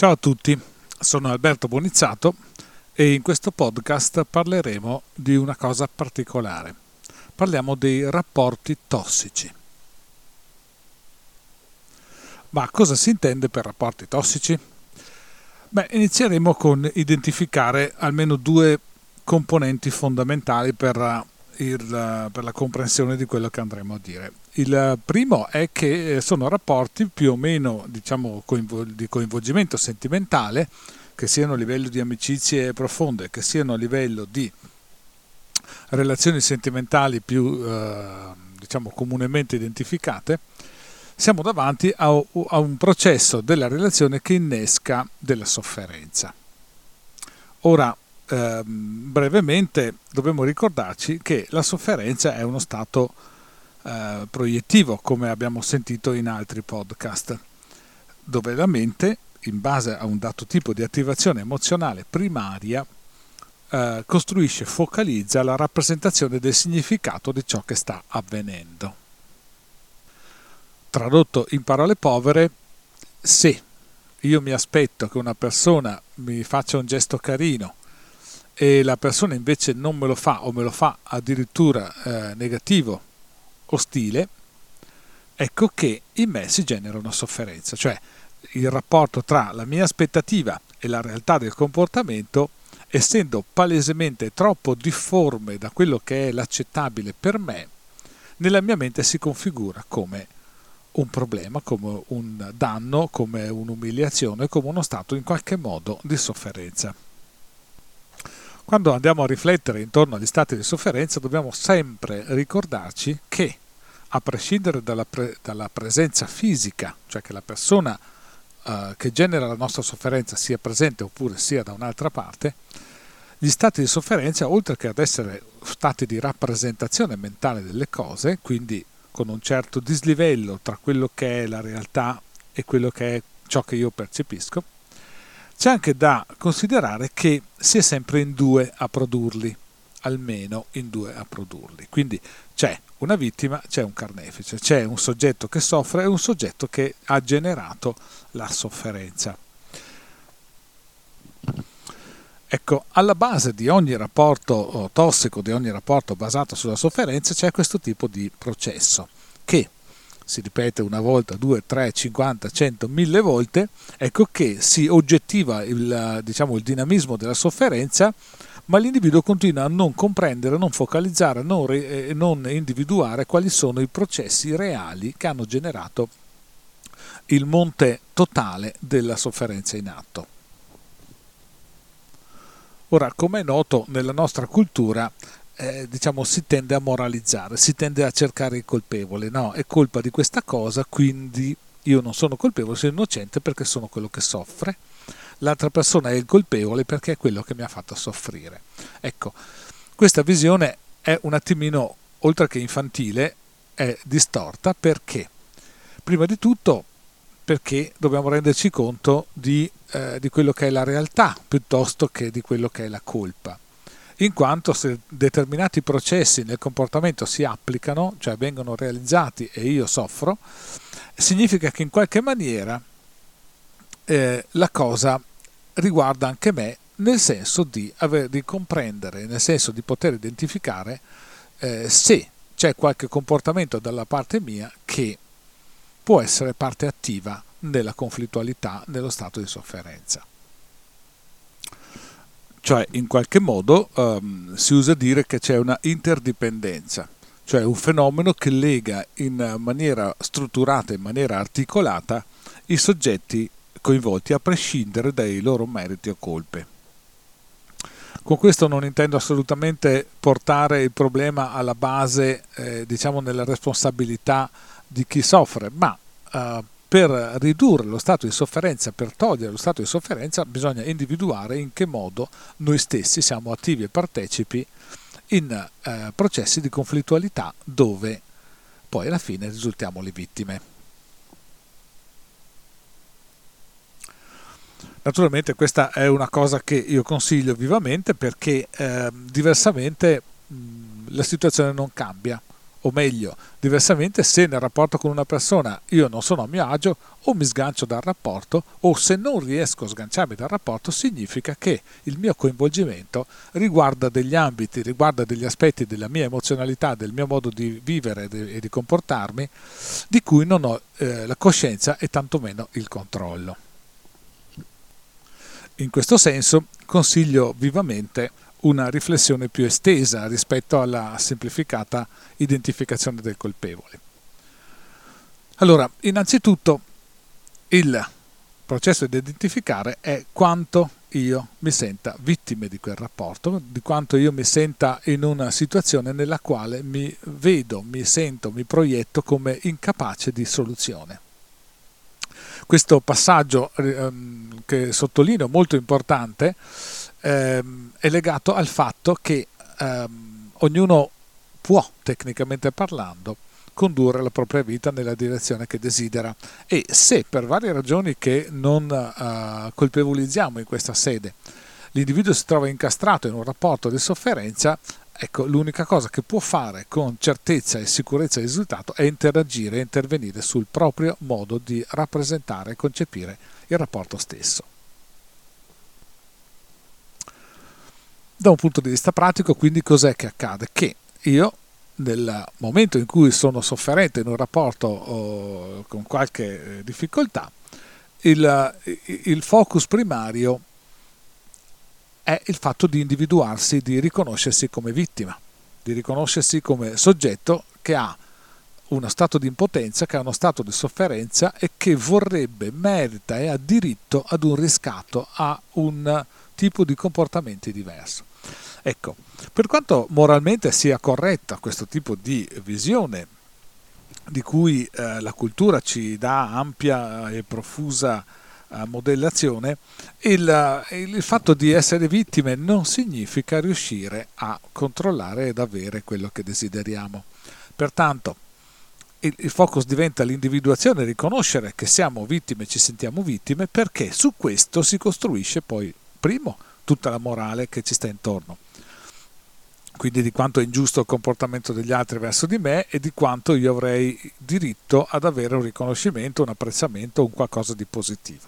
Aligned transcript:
Ciao 0.00 0.12
a 0.12 0.16
tutti, 0.16 0.58
sono 0.98 1.28
Alberto 1.28 1.68
Bonizzato 1.68 2.32
e 2.94 3.12
in 3.12 3.20
questo 3.20 3.50
podcast 3.50 4.24
parleremo 4.24 5.02
di 5.12 5.36
una 5.36 5.54
cosa 5.56 5.86
particolare. 5.94 6.74
Parliamo 7.34 7.74
dei 7.74 8.10
rapporti 8.10 8.78
tossici. 8.88 9.52
Ma 12.48 12.66
cosa 12.70 12.94
si 12.94 13.10
intende 13.10 13.50
per 13.50 13.66
rapporti 13.66 14.08
tossici? 14.08 14.58
Beh, 15.68 15.88
inizieremo 15.90 16.54
con 16.54 16.90
identificare 16.94 17.92
almeno 17.98 18.36
due 18.36 18.80
componenti 19.22 19.90
fondamentali 19.90 20.72
per, 20.72 21.26
il, 21.56 22.28
per 22.32 22.42
la 22.42 22.52
comprensione 22.52 23.16
di 23.16 23.26
quello 23.26 23.50
che 23.50 23.60
andremo 23.60 23.96
a 23.96 24.00
dire. 24.02 24.32
Il 24.54 24.98
primo 25.04 25.46
è 25.48 25.70
che 25.70 26.16
eh, 26.16 26.20
sono 26.20 26.48
rapporti 26.48 27.06
più 27.06 27.32
o 27.32 27.36
meno 27.36 27.84
diciamo, 27.86 28.42
di 28.86 29.08
coinvolgimento 29.08 29.76
sentimentale, 29.76 30.68
che 31.14 31.26
siano 31.26 31.52
a 31.52 31.56
livello 31.56 31.88
di 31.88 32.00
amicizie 32.00 32.72
profonde, 32.72 33.30
che 33.30 33.42
siano 33.42 33.74
a 33.74 33.76
livello 33.76 34.26
di 34.28 34.50
relazioni 35.90 36.40
sentimentali 36.40 37.20
più 37.20 37.62
eh, 37.64 38.32
diciamo, 38.58 38.90
comunemente 38.90 39.56
identificate, 39.56 40.40
siamo 41.14 41.42
davanti 41.42 41.92
a, 41.94 42.06
a 42.06 42.58
un 42.58 42.76
processo 42.76 43.40
della 43.40 43.68
relazione 43.68 44.22
che 44.22 44.34
innesca 44.34 45.06
della 45.18 45.44
sofferenza. 45.44 46.32
Ora, 47.60 47.94
ehm, 48.26 49.12
brevemente 49.12 49.94
dobbiamo 50.10 50.44
ricordarci 50.44 51.20
che 51.22 51.46
la 51.50 51.62
sofferenza 51.62 52.34
è 52.34 52.42
uno 52.42 52.58
stato 52.58 53.12
eh, 53.82 54.26
proiettivo, 54.30 54.96
come 54.96 55.30
abbiamo 55.30 55.60
sentito 55.62 56.12
in 56.12 56.28
altri 56.28 56.62
podcast, 56.62 57.38
dove 58.22 58.54
la 58.54 58.66
mente, 58.66 59.18
in 59.44 59.60
base 59.60 59.96
a 59.96 60.04
un 60.04 60.18
dato 60.18 60.46
tipo 60.46 60.72
di 60.72 60.82
attivazione 60.82 61.40
emozionale 61.40 62.04
primaria, 62.08 62.84
eh, 63.70 64.02
costruisce, 64.06 64.64
focalizza 64.64 65.42
la 65.42 65.56
rappresentazione 65.56 66.38
del 66.38 66.54
significato 66.54 67.32
di 67.32 67.42
ciò 67.46 67.62
che 67.64 67.74
sta 67.74 68.02
avvenendo. 68.08 68.94
Tradotto 70.90 71.46
in 71.50 71.62
parole 71.62 71.96
povere, 71.96 72.50
se 73.20 73.62
io 74.20 74.40
mi 74.40 74.50
aspetto 74.50 75.08
che 75.08 75.18
una 75.18 75.34
persona 75.34 76.00
mi 76.16 76.42
faccia 76.42 76.78
un 76.78 76.86
gesto 76.86 77.16
carino 77.16 77.74
e 78.54 78.82
la 78.82 78.96
persona 78.98 79.34
invece 79.34 79.72
non 79.72 79.96
me 79.96 80.06
lo 80.06 80.14
fa 80.14 80.44
o 80.44 80.52
me 80.52 80.62
lo 80.62 80.70
fa 80.70 80.98
addirittura 81.02 81.90
eh, 82.02 82.34
negativo 82.34 83.08
ostile, 83.70 84.28
ecco 85.34 85.70
che 85.74 86.02
in 86.14 86.30
me 86.30 86.48
si 86.48 86.64
genera 86.64 86.98
una 86.98 87.12
sofferenza, 87.12 87.76
cioè 87.76 87.98
il 88.52 88.70
rapporto 88.70 89.22
tra 89.22 89.50
la 89.52 89.64
mia 89.64 89.84
aspettativa 89.84 90.60
e 90.78 90.88
la 90.88 91.00
realtà 91.00 91.38
del 91.38 91.54
comportamento, 91.54 92.50
essendo 92.88 93.44
palesemente 93.52 94.32
troppo 94.32 94.74
difforme 94.74 95.58
da 95.58 95.70
quello 95.70 96.00
che 96.02 96.28
è 96.28 96.32
l'accettabile 96.32 97.14
per 97.18 97.38
me, 97.38 97.68
nella 98.38 98.60
mia 98.60 98.76
mente 98.76 99.02
si 99.02 99.18
configura 99.18 99.84
come 99.86 100.26
un 100.92 101.08
problema, 101.08 101.60
come 101.60 102.02
un 102.08 102.50
danno, 102.54 103.08
come 103.08 103.48
un'umiliazione, 103.48 104.48
come 104.48 104.68
uno 104.68 104.82
stato 104.82 105.14
in 105.14 105.22
qualche 105.22 105.56
modo 105.56 106.00
di 106.02 106.16
sofferenza. 106.16 106.94
Quando 108.70 108.92
andiamo 108.92 109.24
a 109.24 109.26
riflettere 109.26 109.80
intorno 109.80 110.14
agli 110.14 110.26
stati 110.26 110.54
di 110.54 110.62
sofferenza 110.62 111.18
dobbiamo 111.18 111.50
sempre 111.50 112.22
ricordarci 112.28 113.18
che, 113.26 113.56
a 114.10 114.20
prescindere 114.20 114.80
dalla, 114.80 115.04
pre- 115.04 115.38
dalla 115.42 115.68
presenza 115.68 116.24
fisica, 116.28 116.94
cioè 117.08 117.20
che 117.20 117.32
la 117.32 117.42
persona 117.42 117.98
uh, 118.62 118.94
che 118.96 119.10
genera 119.10 119.48
la 119.48 119.56
nostra 119.56 119.82
sofferenza 119.82 120.36
sia 120.36 120.56
presente 120.56 121.02
oppure 121.02 121.36
sia 121.36 121.64
da 121.64 121.72
un'altra 121.72 122.10
parte, 122.10 122.54
gli 123.38 123.48
stati 123.48 123.80
di 123.80 123.88
sofferenza, 123.88 124.48
oltre 124.48 124.76
che 124.76 124.86
ad 124.86 124.98
essere 124.98 125.42
stati 125.64 126.06
di 126.06 126.20
rappresentazione 126.20 127.16
mentale 127.16 127.64
delle 127.64 127.88
cose, 127.90 128.38
quindi 128.40 128.84
con 129.10 129.28
un 129.30 129.40
certo 129.40 129.80
dislivello 129.80 130.60
tra 130.62 130.78
quello 130.80 131.10
che 131.12 131.42
è 131.42 131.46
la 131.48 131.60
realtà 131.60 132.22
e 132.52 132.64
quello 132.64 132.90
che 132.90 133.16
è 133.16 133.22
ciò 133.48 133.62
che 133.62 133.74
io 133.74 133.90
percepisco, 133.90 134.62
c'è 135.60 135.68
anche 135.68 135.94
da 135.94 136.24
considerare 136.38 137.10
che 137.12 137.42
si 137.54 137.76
è 137.76 137.82
sempre 137.82 138.20
in 138.20 138.32
due 138.32 138.72
a 138.74 138.88
produrli, 138.88 139.54
almeno 140.00 140.64
in 140.70 140.88
due 140.88 141.14
a 141.14 141.26
produrli. 141.28 141.86
Quindi 141.90 142.18
c'è 142.54 142.80
una 142.98 143.14
vittima, 143.14 143.60
c'è 143.68 143.82
un 143.82 143.92
carnefice, 143.92 144.56
c'è 144.56 144.84
un 144.84 144.96
soggetto 144.96 145.48
che 145.48 145.60
soffre 145.60 146.04
e 146.04 146.06
un 146.06 146.18
soggetto 146.18 146.66
che 146.66 146.94
ha 147.04 147.20
generato 147.20 147.94
la 148.30 148.48
sofferenza. 148.48 149.36
Ecco, 152.46 152.84
alla 152.92 153.14
base 153.14 153.52
di 153.52 153.68
ogni 153.68 153.94
rapporto 153.98 154.54
oh, 154.54 154.90
tossico, 154.90 155.42
di 155.42 155.52
ogni 155.52 155.70
rapporto 155.70 156.16
basato 156.16 156.54
sulla 156.54 156.74
sofferenza, 156.74 157.34
c'è 157.34 157.50
questo 157.50 157.78
tipo 157.78 158.06
di 158.06 158.32
processo 158.34 159.08
che 159.44 159.68
si 160.30 160.40
ripete 160.40 160.80
una 160.80 161.00
volta, 161.00 161.34
due, 161.34 161.64
tre, 161.66 161.90
cinquanta, 161.90 162.48
cento, 162.50 162.86
mille 162.86 163.20
volte, 163.20 163.68
ecco 163.98 164.28
che 164.30 164.60
si 164.60 164.86
oggettiva 164.86 165.64
il, 165.64 166.20
diciamo, 166.22 166.56
il 166.56 166.62
dinamismo 166.62 167.16
della 167.16 167.34
sofferenza, 167.34 168.14
ma 168.66 168.78
l'individuo 168.78 169.22
continua 169.22 169.64
a 169.64 169.68
non 169.68 169.92
comprendere, 169.92 170.56
non 170.56 170.70
focalizzare, 170.70 171.42
non, 171.42 171.66
re, 171.66 172.12
non 172.14 172.48
individuare 172.48 173.26
quali 173.26 173.48
sono 173.48 173.80
i 173.80 173.88
processi 173.88 174.54
reali 174.54 175.14
che 175.16 175.26
hanno 175.26 175.44
generato 175.44 176.08
il 177.26 177.44
monte 177.44 177.98
totale 178.12 178.74
della 178.78 179.16
sofferenza 179.16 179.76
in 179.76 179.88
atto. 179.88 180.26
Ora, 182.90 183.12
come 183.14 183.40
è 183.40 183.42
noto, 183.42 183.84
nella 183.88 184.12
nostra 184.12 184.46
cultura 184.46 185.10
eh, 185.60 185.86
diciamo, 185.88 186.24
si 186.24 186.46
tende 186.46 186.74
a 186.74 186.78
moralizzare, 186.78 187.58
si 187.58 187.74
tende 187.74 188.02
a 188.02 188.10
cercare 188.10 188.56
il 188.56 188.64
colpevole, 188.64 189.28
no, 189.28 189.52
è 189.52 189.66
colpa 189.66 190.00
di 190.00 190.08
questa 190.08 190.42
cosa, 190.42 190.86
quindi 190.88 191.54
io 191.82 192.00
non 192.00 192.14
sono 192.14 192.36
colpevole, 192.36 192.76
sono 192.76 192.92
innocente 192.92 193.40
perché 193.40 193.64
sono 193.64 193.86
quello 193.86 194.08
che 194.08 194.22
soffre, 194.22 194.76
l'altra 195.38 195.68
persona 195.68 196.08
è 196.08 196.14
il 196.14 196.24
colpevole 196.24 196.86
perché 196.86 197.12
è 197.12 197.16
quello 197.18 197.42
che 197.42 197.54
mi 197.54 197.60
ha 197.60 197.68
fatto 197.68 197.94
soffrire. 197.94 198.62
Ecco, 199.00 199.34
questa 199.94 200.22
visione 200.22 200.78
è 201.02 201.18
un 201.22 201.34
attimino, 201.34 201.94
oltre 202.20 202.48
che 202.48 202.58
infantile, 202.58 203.36
è 203.74 203.98
distorta 204.04 204.74
perché? 204.78 205.28
Prima 206.02 206.24
di 206.24 206.38
tutto 206.38 206.84
perché 207.44 207.92
dobbiamo 207.98 208.30
renderci 208.30 208.70
conto 208.70 209.26
di, 209.34 209.70
eh, 209.90 210.18
di 210.20 210.30
quello 210.30 210.52
che 210.52 210.68
è 210.68 210.70
la 210.70 210.84
realtà 210.84 211.36
piuttosto 211.46 212.08
che 212.08 212.30
di 212.30 212.40
quello 212.40 212.70
che 212.70 212.86
è 212.86 212.88
la 212.88 213.00
colpa 213.04 213.58
in 214.20 214.32
quanto 214.34 214.72
se 214.72 215.00
determinati 215.08 215.82
processi 215.82 216.42
nel 216.42 216.58
comportamento 216.58 217.24
si 217.24 217.44
applicano, 217.44 218.14
cioè 218.18 218.36
vengono 218.36 218.74
realizzati 218.74 219.48
e 219.52 219.62
io 219.62 219.86
soffro, 219.86 220.38
significa 221.14 221.70
che 221.70 221.82
in 221.82 221.90
qualche 221.90 222.20
maniera 222.20 222.80
eh, 224.04 224.44
la 224.52 224.70
cosa 224.70 225.20
riguarda 225.74 226.28
anche 226.28 226.52
me 226.52 226.76
nel 226.96 227.18
senso 227.18 227.64
di, 227.64 227.92
aver, 227.98 228.28
di 228.28 228.44
comprendere, 228.44 229.24
nel 229.24 229.40
senso 229.40 229.70
di 229.70 229.80
poter 229.80 230.14
identificare 230.14 231.00
eh, 231.58 231.88
se 231.88 232.28
c'è 232.54 232.74
qualche 232.74 233.08
comportamento 233.08 233.78
dalla 233.78 234.04
parte 234.04 234.38
mia 234.38 234.70
che 234.84 235.16
può 236.02 236.20
essere 236.20 236.52
parte 236.52 236.86
attiva 236.86 237.42
nella 237.60 237.94
conflittualità, 237.94 238.82
nello 238.88 239.08
stato 239.08 239.40
di 239.40 239.46
sofferenza 239.46 240.22
cioè 242.60 242.86
in 242.92 243.06
qualche 243.06 243.40
modo 243.40 243.88
um, 243.94 244.54
si 244.54 244.74
usa 244.74 244.94
dire 244.94 245.26
che 245.26 245.38
c'è 245.38 245.56
una 245.56 245.78
interdipendenza, 245.82 247.08
cioè 247.44 247.64
un 247.64 247.74
fenomeno 247.74 248.32
che 248.32 248.50
lega 248.50 249.04
in 249.14 249.56
maniera 249.58 250.14
strutturata, 250.18 250.92
in 250.92 251.00
maniera 251.00 251.38
articolata 251.38 252.24
i 252.66 252.76
soggetti 252.76 253.48
coinvolti 253.80 254.32
a 254.32 254.38
prescindere 254.38 255.12
dai 255.12 255.40
loro 255.40 255.66
meriti 255.66 256.10
o 256.10 256.16
colpe. 256.18 256.66
Con 258.22 258.36
questo 258.36 258.68
non 258.68 258.84
intendo 258.84 259.16
assolutamente 259.16 260.06
portare 260.20 260.82
il 260.82 260.92
problema 260.92 261.52
alla 261.52 261.74
base, 261.74 262.44
eh, 262.56 262.84
diciamo, 262.86 263.20
nella 263.20 263.44
responsabilità 263.44 264.48
di 264.86 265.06
chi 265.06 265.22
soffre, 265.22 265.70
ma 265.72 265.96
eh, 266.32 266.62
per 266.90 267.08
ridurre 267.38 267.86
lo 267.86 267.98
stato 267.98 268.26
di 268.26 268.32
sofferenza, 268.32 268.90
per 268.90 269.14
togliere 269.14 269.52
lo 269.52 269.56
stato 269.56 269.80
di 269.80 269.86
sofferenza, 269.86 270.44
bisogna 270.44 270.82
individuare 270.82 271.56
in 271.56 271.72
che 271.72 271.86
modo 271.86 272.28
noi 272.56 272.78
stessi 272.78 273.22
siamo 273.22 273.52
attivi 273.52 273.84
e 273.84 273.88
partecipi 273.88 274.66
in 275.28 275.68
eh, 275.82 276.12
processi 276.12 276.60
di 276.60 276.68
conflittualità 276.68 277.54
dove 277.62 278.20
poi 278.88 279.06
alla 279.06 279.18
fine 279.18 279.48
risultiamo 279.48 280.00
le 280.00 280.10
vittime. 280.10 280.60
Naturalmente 285.02 285.54
questa 285.54 285.92
è 285.92 286.08
una 286.08 286.28
cosa 286.28 286.60
che 286.60 286.74
io 286.74 287.04
consiglio 287.04 287.54
vivamente 287.54 288.14
perché 288.14 288.66
eh, 288.68 289.10
diversamente 289.12 290.22
mh, 290.44 291.14
la 291.14 291.22
situazione 291.22 291.70
non 291.70 291.92
cambia 291.92 292.42
o 292.82 292.90
meglio, 292.92 293.36
diversamente 293.58 294.22
se 294.22 294.46
nel 294.46 294.60
rapporto 294.60 294.96
con 294.96 295.10
una 295.10 295.24
persona 295.24 295.78
io 295.88 296.08
non 296.08 296.22
sono 296.22 296.42
a 296.42 296.46
mio 296.46 296.64
agio 296.66 296.96
o 297.24 297.34
mi 297.34 297.44
sgancio 297.44 297.84
dal 297.84 298.00
rapporto 298.00 298.62
o 298.80 298.94
se 298.94 299.16
non 299.16 299.40
riesco 299.40 299.84
a 299.84 299.88
sganciarmi 299.88 300.34
dal 300.34 300.48
rapporto 300.48 300.90
significa 300.90 301.54
che 301.58 301.82
il 302.04 302.18
mio 302.18 302.34
coinvolgimento 302.34 303.26
riguarda 303.52 304.08
degli 304.08 304.34
ambiti, 304.34 304.80
riguarda 304.82 305.24
degli 305.24 305.44
aspetti 305.44 305.84
della 305.84 306.08
mia 306.08 306.24
emozionalità, 306.24 306.94
del 306.94 307.12
mio 307.12 307.26
modo 307.26 307.50
di 307.50 307.80
vivere 307.84 308.28
e 308.30 308.60
di 308.60 308.68
comportarmi 308.70 309.48
di 310.08 310.22
cui 310.22 310.46
non 310.46 310.64
ho 310.64 310.80
eh, 310.96 311.26
la 311.26 311.36
coscienza 311.36 311.98
e 311.98 312.08
tantomeno 312.08 312.68
il 312.72 312.88
controllo. 312.88 313.56
In 315.76 315.90
questo 315.90 316.16
senso 316.16 316.64
consiglio 316.86 317.54
vivamente 317.56 318.30
una 318.62 318.88
riflessione 318.88 319.48
più 319.48 319.64
estesa 319.64 320.26
rispetto 320.26 320.80
alla 320.80 321.16
semplificata 321.18 322.06
identificazione 322.36 323.20
del 323.20 323.36
colpevole. 323.36 323.98
Allora, 325.56 325.88
innanzitutto 326.00 326.80
il 327.68 328.08
processo 328.64 329.06
di 329.06 329.16
identificare 329.16 329.98
è 330.00 330.24
quanto 330.32 330.90
io 331.14 331.48
mi 331.60 331.70
senta 331.70 332.14
vittime 332.20 332.68
di 332.68 332.78
quel 332.78 332.94
rapporto, 332.94 333.60
di 333.64 333.80
quanto 333.80 334.16
io 334.16 334.32
mi 334.32 334.44
senta 334.44 335.00
in 335.04 335.24
una 335.24 335.50
situazione 335.50 336.12
nella 336.12 336.38
quale 336.38 336.82
mi 336.82 337.14
vedo, 337.22 337.82
mi 337.82 338.04
sento, 338.04 338.50
mi 338.52 338.64
proietto 338.64 339.22
come 339.22 339.58
incapace 339.62 340.30
di 340.30 340.44
soluzione. 340.44 341.20
Questo 342.66 343.00
passaggio 343.00 343.72
ehm, 343.76 344.62
che 344.64 344.92
sottolineo 344.92 345.48
molto 345.48 345.74
importante 345.74 346.54
ehm, 347.20 347.92
è 347.98 348.08
legato 348.08 348.54
al 348.54 348.66
fatto 348.66 349.16
che 349.20 349.46
ehm, 349.78 350.50
ognuno 350.58 351.10
può, 351.60 351.86
tecnicamente 352.02 352.72
parlando, 352.72 353.36
condurre 353.72 354.22
la 354.22 354.30
propria 354.30 354.62
vita 354.62 354.90
nella 354.90 355.14
direzione 355.14 355.66
che 355.66 355.78
desidera 355.78 356.34
e 356.66 356.84
se 356.88 357.24
per 357.28 357.46
varie 357.46 357.72
ragioni 357.72 358.16
che 358.18 358.48
non 358.50 358.90
uh, 358.90 359.70
colpevolizziamo 359.74 360.58
in 360.58 360.64
questa 360.66 360.92
sede 360.92 361.32
l'individuo 361.92 362.32
si 362.32 362.44
trova 362.44 362.68
incastrato 362.68 363.26
in 363.26 363.34
un 363.34 363.42
rapporto 363.42 363.88
di 363.88 363.98
sofferenza, 363.98 364.78
ecco, 365.12 365.44
l'unica 365.46 365.84
cosa 365.84 366.08
che 366.08 366.22
può 366.22 366.38
fare 366.38 366.86
con 366.88 367.16
certezza 367.18 367.78
e 367.78 367.86
sicurezza 367.86 368.40
di 368.40 368.46
risultato 368.46 368.94
è 368.94 369.02
interagire 369.02 369.76
e 369.76 369.80
intervenire 369.80 370.42
sul 370.42 370.66
proprio 370.70 371.16
modo 371.20 371.60
di 371.62 371.84
rappresentare 371.90 372.72
e 372.72 372.76
concepire 372.76 373.38
il 373.68 373.78
rapporto 373.78 374.18
stesso. 374.18 374.64
Da 378.42 378.48
un 378.48 378.56
punto 378.56 378.80
di 378.80 378.88
vista 378.88 379.12
pratico, 379.12 379.52
quindi, 379.52 379.82
cos'è 379.82 380.16
che 380.16 380.26
accade? 380.26 380.68
Che 380.72 380.96
io, 381.24 381.52
nel 381.96 382.42
momento 382.56 382.96
in 382.96 383.04
cui 383.04 383.30
sono 383.32 383.60
sofferente 383.60 384.20
in 384.20 384.28
un 384.28 384.36
rapporto 384.36 384.86
oh, 384.86 385.84
con 385.86 386.04
qualche 386.04 386.78
eh, 386.78 386.82
difficoltà, 386.82 387.52
il, 388.20 388.74
il 389.04 389.42
focus 389.42 389.86
primario 389.86 390.58
è 392.22 392.40
il 392.46 392.54
fatto 392.54 392.86
di 392.86 393.00
individuarsi, 393.00 393.80
di 393.80 394.00
riconoscersi 394.00 394.70
come 394.70 394.90
vittima, 394.90 395.38
di 395.82 395.92
riconoscersi 395.92 396.62
come 396.62 396.96
soggetto 396.96 397.64
che 397.82 397.94
ha 397.94 398.16
uno 398.88 399.08
stato 399.10 399.36
di 399.36 399.48
impotenza, 399.48 400.06
che 400.06 400.16
ha 400.16 400.20
uno 400.20 400.32
stato 400.32 400.62
di 400.62 400.72
sofferenza 400.72 401.52
e 401.58 401.72
che 401.76 401.94
vorrebbe, 401.94 402.70
merita 402.72 403.38
e 403.38 403.48
ha 403.48 403.58
diritto 403.62 404.24
ad 404.26 404.44
un 404.44 404.54
riscatto, 404.54 405.28
a 405.30 405.60
un 405.72 406.24
tipo 406.54 406.86
di 406.86 406.94
comportamenti 406.94 407.70
diverso. 407.70 408.28
Ecco, 408.82 409.16
per 409.52 409.66
quanto 409.66 410.06
moralmente 410.10 410.72
sia 410.72 410.98
corretta 410.98 411.58
questo 411.58 411.86
tipo 411.86 412.14
di 412.14 412.48
visione, 412.62 413.26
di 414.28 414.42
cui 414.42 414.88
eh, 414.92 415.20
la 415.20 415.32
cultura 415.32 415.80
ci 415.80 416.16
dà 416.16 416.54
ampia 416.54 417.30
e 417.30 417.42
profusa 417.42 418.24
eh, 418.68 418.84
modellazione, 418.86 419.76
il, 420.20 420.84
il 420.90 421.22
fatto 421.22 421.54
di 421.54 421.72
essere 421.72 422.08
vittime 422.08 422.54
non 422.54 422.84
significa 422.84 423.60
riuscire 423.60 424.28
a 424.36 424.58
controllare 424.72 425.48
ed 425.48 425.58
avere 425.58 426.02
quello 426.04 426.30
che 426.32 426.42
desideriamo. 426.42 427.24
Pertanto, 427.74 428.36
il, 429.20 429.34
il 429.38 429.50
focus 429.50 429.84
diventa 429.84 430.22
l'individuazione, 430.22 431.04
riconoscere 431.04 431.72
che 431.74 431.86
siamo 431.86 432.24
vittime, 432.24 432.66
ci 432.66 432.78
sentiamo 432.78 433.22
vittime, 433.22 433.66
perché 433.66 434.12
su 434.12 434.34
questo 434.36 434.82
si 434.82 434.96
costruisce 434.96 435.60
poi, 435.60 435.92
primo, 436.18 436.56
tutta 436.90 437.08
la 437.08 437.18
morale 437.18 437.68
che 437.68 437.82
ci 437.82 437.94
sta 437.94 438.08
intorno 438.08 438.56
quindi 439.96 440.22
di 440.22 440.32
quanto 440.32 440.60
è 440.60 440.64
ingiusto 440.64 441.00
il 441.00 441.06
comportamento 441.06 441.74
degli 441.74 441.92
altri 441.92 442.18
verso 442.18 442.46
di 442.46 442.56
me 442.56 442.86
e 442.88 442.98
di 442.98 443.12
quanto 443.12 443.54
io 443.54 443.72
avrei 443.72 444.18
diritto 444.34 445.06
ad 445.06 445.24
avere 445.24 445.56
un 445.56 445.60
riconoscimento, 445.60 446.40
un 446.40 446.48
apprezzamento, 446.48 447.22
un 447.22 447.30
qualcosa 447.30 447.74
di 447.74 447.84
positivo. 447.84 448.46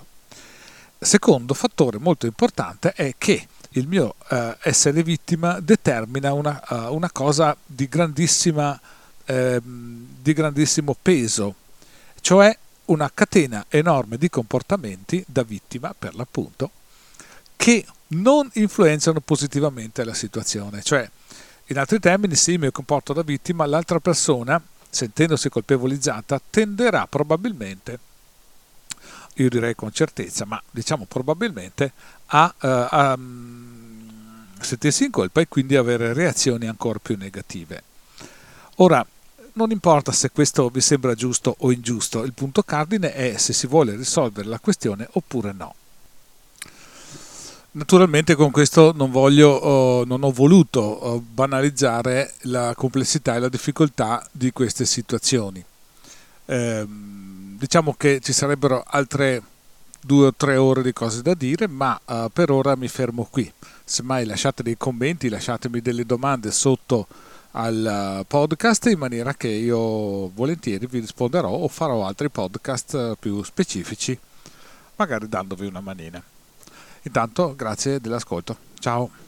Secondo 0.99 1.53
fattore 1.53 1.99
molto 1.99 2.25
importante 2.25 2.95
è 2.95 3.17
che 3.19 3.47
il 3.73 3.87
mio 3.87 4.15
eh, 4.31 4.57
essere 4.63 5.03
vittima 5.03 5.61
determina 5.61 6.33
una, 6.33 6.63
uh, 6.67 6.95
una 6.95 7.11
cosa 7.11 7.55
di, 7.67 7.87
eh, 9.27 9.61
di 9.63 10.33
grandissimo 10.33 10.97
peso, 11.03 11.55
cioè 12.23 12.57
una 12.87 13.11
catena 13.13 13.67
enorme 13.69 14.17
di 14.17 14.31
comportamenti 14.31 15.23
da 15.29 15.43
vittima, 15.43 15.95
per 15.99 16.15
l'appunto, 16.15 16.71
che 17.63 17.87
non 18.09 18.51
influenzano 18.55 19.21
positivamente 19.21 20.03
la 20.03 20.15
situazione. 20.15 20.83
Cioè, 20.83 21.09
in 21.67 21.79
altri 21.79 22.01
termini, 22.01 22.35
se 22.35 22.51
io 22.51 22.59
mi 22.59 22.73
comporto 22.73 23.13
da 23.13 23.23
vittima, 23.23 23.67
l'altra 23.67 24.01
persona, 24.01 24.61
sentendosi 24.91 25.49
colpevolizzata, 25.49 26.43
tenderà 26.51 27.07
probabilmente, 27.07 27.99
io 29.35 29.49
direi 29.49 29.77
con 29.77 29.93
certezza, 29.93 30.45
ma 30.45 30.61
diciamo 30.73 31.05
probabilmente, 31.05 31.93
a, 32.27 32.53
uh, 32.53 32.67
a 32.67 33.13
um, 33.17 34.49
sentirsi 34.61 35.05
in 35.05 35.13
colpa 35.13 35.41
e 35.41 35.47
quindi 35.47 35.77
avere 35.77 36.15
reazioni 36.15 36.67
ancora 36.67 36.99
più 37.01 37.17
negative. 37.17 37.85
Ora, 38.79 39.07
non 39.53 39.71
importa 39.71 40.11
se 40.11 40.33
questo 40.33 40.69
vi 40.69 40.81
sembra 40.81 41.15
giusto 41.15 41.55
o 41.61 41.71
ingiusto, 41.71 42.25
il 42.25 42.33
punto 42.33 42.65
cardine 42.65 43.15
è 43.15 43.37
se 43.37 43.53
si 43.53 43.69
vuole 43.69 43.95
risolvere 43.95 44.49
la 44.49 44.59
questione 44.59 45.07
oppure 45.13 45.53
no. 45.53 45.77
Naturalmente 47.75 48.35
con 48.35 48.51
questo 48.51 48.93
non, 48.95 49.11
voglio, 49.11 49.49
oh, 49.49 50.05
non 50.05 50.25
ho 50.25 50.31
voluto 50.31 50.81
oh, 50.81 51.21
banalizzare 51.27 52.35
la 52.43 52.75
complessità 52.77 53.35
e 53.35 53.39
la 53.39 53.49
difficoltà 53.49 54.27
di 54.31 54.53
queste 54.53 54.85
situazioni. 54.85 55.65
Eh, 56.45 56.87
diciamo 56.87 57.95
che 57.97 58.21
ci 58.21 58.35
sarebbero 58.35 58.85
altre 58.87 59.43
due 60.05 60.27
o 60.27 60.35
tre 60.35 60.57
ore 60.57 60.83
di 60.83 60.93
cose 60.93 61.23
da 61.23 61.33
dire, 61.33 61.67
ma 61.67 61.99
uh, 62.05 62.29
per 62.31 62.51
ora 62.51 62.77
mi 62.77 62.89
fermo 62.89 63.27
qui. 63.31 63.51
Semmai 63.85 64.27
lasciate 64.27 64.63
dei 64.63 64.77
commenti, 64.77 65.31
lasciatemi 65.31 65.81
delle 65.81 66.05
domande 66.05 66.51
sotto 66.51 67.07
al 67.53 68.19
uh, 68.21 68.27
podcast 68.27 68.87
in 68.87 68.99
maniera 68.99 69.33
che 69.33 69.49
io 69.49 70.29
volentieri 70.29 70.87
vi 70.87 70.99
risponderò 70.99 71.49
o 71.49 71.69
farò 71.69 72.05
altri 72.05 72.29
podcast 72.29 72.93
uh, 72.95 73.17
più 73.19 73.43
specifici, 73.45 74.19
magari 74.97 75.29
dandovi 75.29 75.67
una 75.67 75.81
manina. 75.81 76.23
Intanto 77.03 77.55
grazie 77.57 78.01
dell'ascolto. 78.01 78.57
Ciao. 78.79 79.22